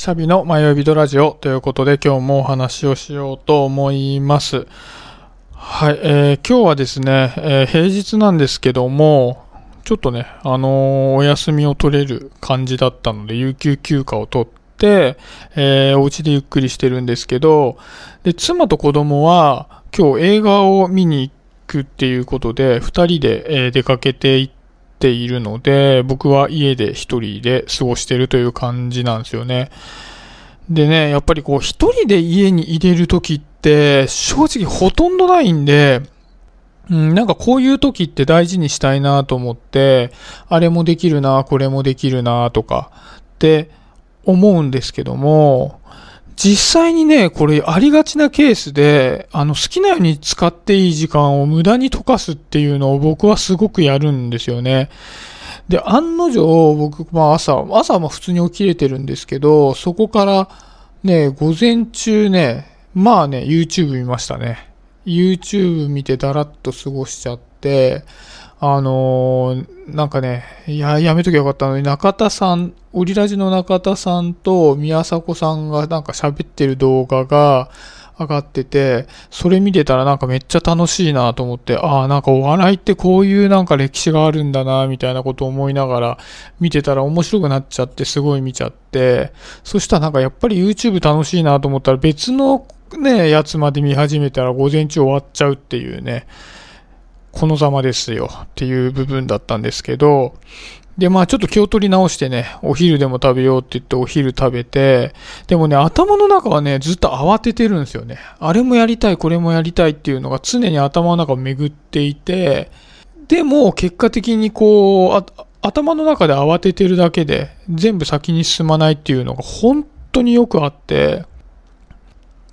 [0.00, 4.66] シャビの迷い人ラジオということで今日もお話をしようと思います。
[5.52, 9.44] はい、えー今日はですね、えー平日なんですけども、
[9.84, 15.18] ちょっとね、あのーお休みを取れる感じだったので、有給休暇を取って、
[15.54, 17.76] えーお家でゆっくりしてるんですけど、
[18.22, 21.32] で、妻と子供は今日映画を見に行
[21.66, 24.59] くっていうことで、二人で、え出かけて行って
[25.00, 29.70] ているので、僕は家で一人で過ごしてるという感じなんですよね。
[30.68, 36.02] でね、やっぱりこう一人で家に入れる時って正直ほとんどないんで、
[36.90, 40.12] うん、なんかこういう時って大事にしたいなと思って、
[40.48, 43.70] あれもできるな、これもできるなとかって
[44.24, 45.79] 思うんですけども、
[46.42, 54.88] 実際にね、これありがちなケースで、あの好きなように使っていい時間を無駄に溶かすっていうのを僕はすごくやるんですよね。
[55.68, 60.48] で、案の定、僕、まあ朝、朝も普通に起きれてるんですけど、そこから
[61.04, 64.72] ね、午前中ね、まあね、YouTube 見ましたね。
[65.04, 68.02] YouTube 見てだらっと過ごしちゃって、
[68.62, 77.70] あのーなんかね、いや、やめときゃよかったのに、中田さん、オリラジの中田さんと宮迫さんがなんか喋ってる動画が
[78.18, 86.18] 上がってて、それ見てたらなんかめっちゃ楽しいなと思って、ああ、なんかお笑いってこういうなんか歴史があるんだな、みたいなことを思いながら
[86.60, 89.32] 見てたら面白くなっちゃって、すごい見ちゃって、
[89.64, 92.66] そしたらなんかやっぱり YouTube 楽しいなと思ったら別の
[92.98, 96.26] ね、やつまで見始めたら午前中終わっちゃうっていうね、
[97.32, 100.34] このざまですよっていう部分だったんですけど、
[100.98, 105.14] で、まあちょっと気を取り直してね、お昼でも食べようって言ってお昼食べて、
[105.46, 108.18] でもね、頭の中はね、ずっと慌ててるんですよね。
[108.38, 112.70] あれもやりたい、これもやりたいっていうのが常に頭の中を巡っていて、
[113.28, 121.24] でも結果的にこう、頭の中で慌ててるだけで全部先に進まないっていうのが本当によくあって、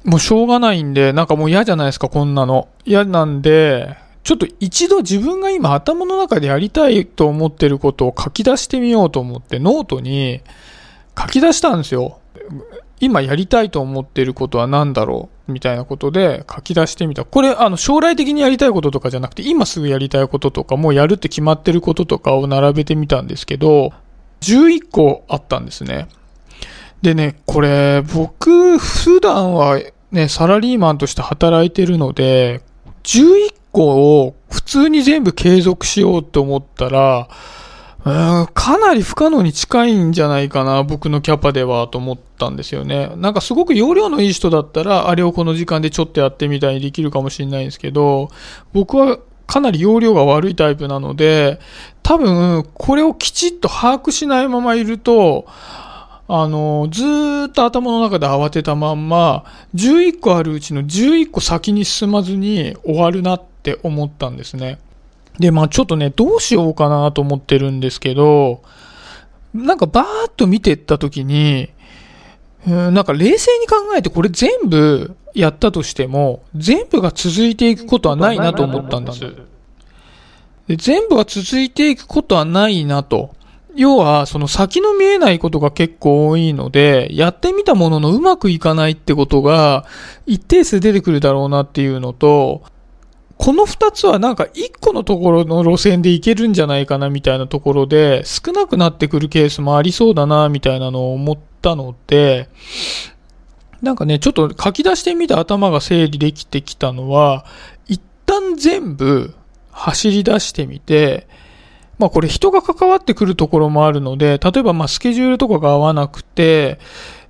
[0.05, 2.69] もうしょうがないんで、なんかもう嫌じゃないですか、こんなの。
[2.85, 10.41] 嫌なんで、ちょっと一度自分が今頭の中でやりたいと思ってることを書き出してみようと思ってノートに
[11.17, 12.19] 書き出したんですよ。
[12.99, 17.23] 今やりたいと思ってることは何だろうみたいなことで書き出してみた。
[17.23, 23.93] これあの将来的にやりたいこととかじゃなくて今すぐやりたいこととかもうやるって決まってることとかを並べてみたんですけど
[24.41, 26.09] 11個あったんですね。
[27.01, 29.79] でね、これ僕普段は
[30.11, 32.61] ね、サラリーマンとして働いてるので
[33.03, 37.27] 11個を普通に全部継続しようと思ったら、
[38.53, 43.11] かなり不可能に近いんじゃないかな、僕のキャパではと思ったんですよね。
[43.17, 48.29] なんかすごく容量のいい人だったら、あれをこの時間でちょっとやってみたいにできるかもしれないんですけど、
[48.71, 51.59] 僕はかなり容量が悪いタイプなので、
[52.01, 55.45] 多分、これをきちっと把握しないままいると、
[56.29, 57.03] あの、ず
[57.47, 59.45] っと頭の中で慌てたまんま、
[59.75, 64.79] 11個あるうちの11個先に進まずに終わるなってって思ったんですね。
[65.39, 68.63] で、まあちょっとね、どうしようかなと思ってるんですけど、
[69.53, 71.69] なんかバーッと見てった時に、
[72.65, 79.19] うんなんか冷静に考えてこれ全部やったとしても、全部が続いていくことはないなと思ったんです。
[80.67, 83.35] で全部が続いていくことはないなと。
[83.75, 89.85] 要は、その先の見えないことが結構多いので、やってみたもののうまくいかないってことが
[90.25, 92.63] 一定数出てくるだろうなっていうのと、
[93.37, 102.49] この二つはなんか一個のところの路線でいけるんじゃないかなみたいなところで少なくなってくるケースもありそうだなみたいなのを思ったので、
[103.81, 107.45] なんかね、ちょっと書き出してみて頭が整理できてきたのは、
[107.87, 109.33] 一旦全部
[109.71, 111.27] 走り出してみて、
[111.99, 116.79] まあこれ人が関わってくるところもあるので、例えばまあスケジュールとかが合わなくて、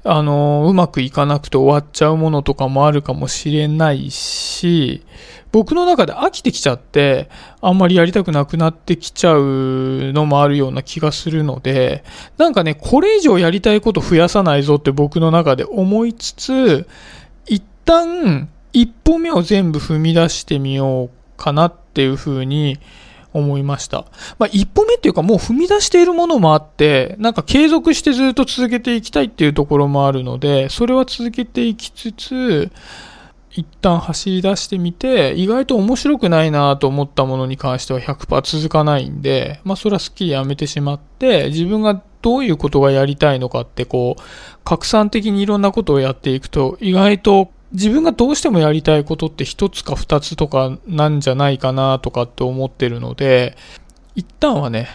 [0.10, 5.04] あの、うまくいかなくて終わっちゃうものとかもあるかもしれないし、
[5.52, 7.30] 僕の中で飽きてきちゃって、
[7.62, 12.06] あんまりやりたくなくなってきちゃうのもあるような気がするので、
[12.38, 16.88] なんかね、これ以上やりたいこと増やさないぞって僕の中で思いつつ、
[17.46, 22.80] 一旦一歩目を全部踏み出してみようかなっていうふうに
[23.38, 24.06] 思いました。
[24.40, 32.72] まあ、一歩目っていうかもう踏み出しているものもあって、なんか継続してずっと続けていきたいっていうところもあるので、それは続けていきつつ、
[33.52, 44.22] 一旦走り出してみて、意外と面白くないなと思ったものに関しては100%続かないんで、まあそれはすっきりやめてしまって、自分がどういうことがやりたいのかってこう、
[44.64, 53.58] 拡散的にいろんなことをやっていくと、意外と自分がどうしてもやりたいことって一つか二つとかなんじゃないかなとかって思ってるので、
[54.16, 54.88] 一旦はね、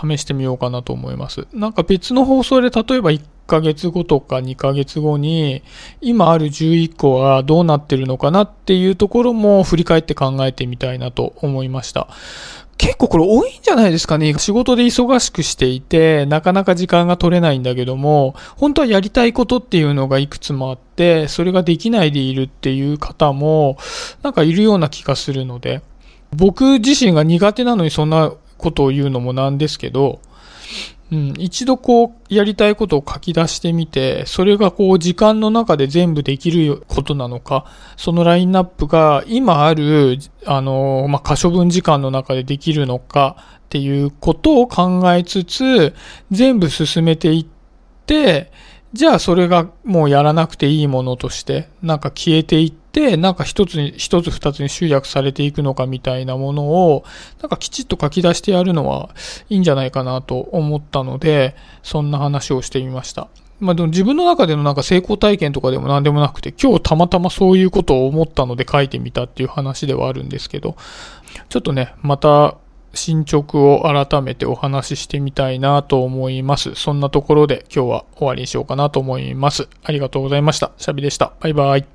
[0.00, 1.46] 試してみようかなと思います。
[1.52, 5.62] なんか別の放送で例えば1ヶ月後とか2ヶ月後に、
[6.00, 12.08] 今ある11個はどうなってるのかなっていうところも振り返って考えてみたいなと思いました。
[12.80, 14.32] 結構これ多いんじゃないですかね。
[14.38, 23.76] 仕事で忙しくしていて、なかなか時間が取れないんだけども、本当はやりたいことっていうのがいくつもあって、それができないでいるっていう方も、
[24.22, 25.82] なんかいるような気がするので、
[26.34, 30.20] 僕自身が苦手なのにそんなことを言うのもなんですけど、
[31.12, 37.66] うん、一度こう、やりたいことを書き出してみて、それがこう、時間の中で全部できることなのか、
[37.96, 45.94] そのラインナップが今ある、あの、まあ、可処分時間の中でできるのかっていうことを考えつつ、
[46.30, 47.46] 全部進めていっ
[48.06, 48.52] て、
[48.92, 57.04] じゃあそれがもうやらなくていいものとして、なんか消えていって、なんか一つに、一つ二つに集約されていくのかみたいなものを、
[57.40, 59.10] なんかきちっと書き出してやるのは
[59.48, 61.54] いいんじゃないかなと思ったので、
[61.84, 63.28] そんな話をしてみました。
[63.60, 70.76] まあでも自分の中でのなんか成功体験とかでも何でもなくて、今日たまたまそういうことを思ったので書いてみたっていう話ではあるんですけど、
[71.48, 72.56] ちょっとね、また
[72.94, 76.74] 進捗を改めてお話ししてみたいなと思います。
[76.74, 79.68] そんなところで今日は終わりにしようかなと思います。
[79.82, 80.72] ありがとうございました。
[80.76, 81.32] シャビでした。
[81.40, 81.86] バイバイ。